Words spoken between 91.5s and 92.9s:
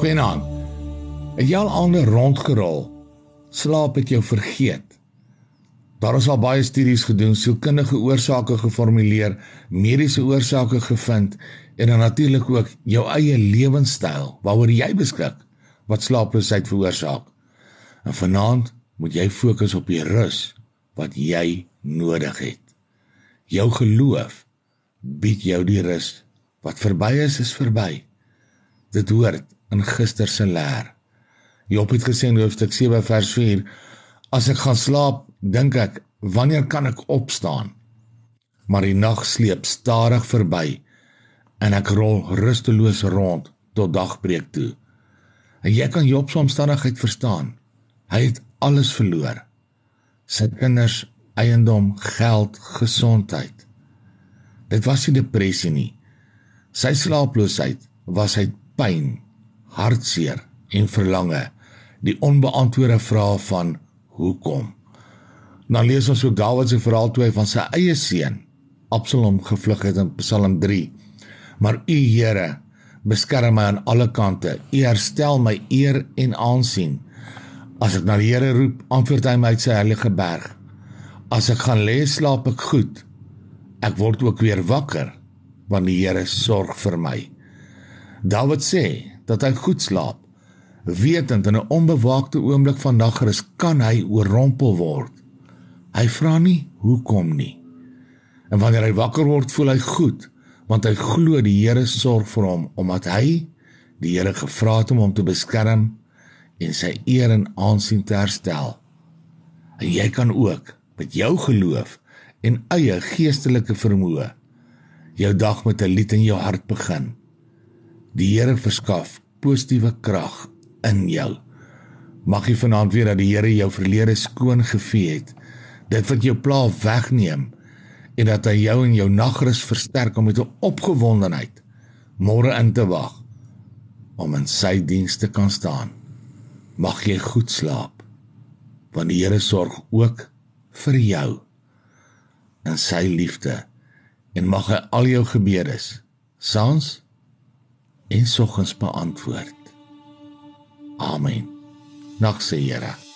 'n onbewaakte oomblik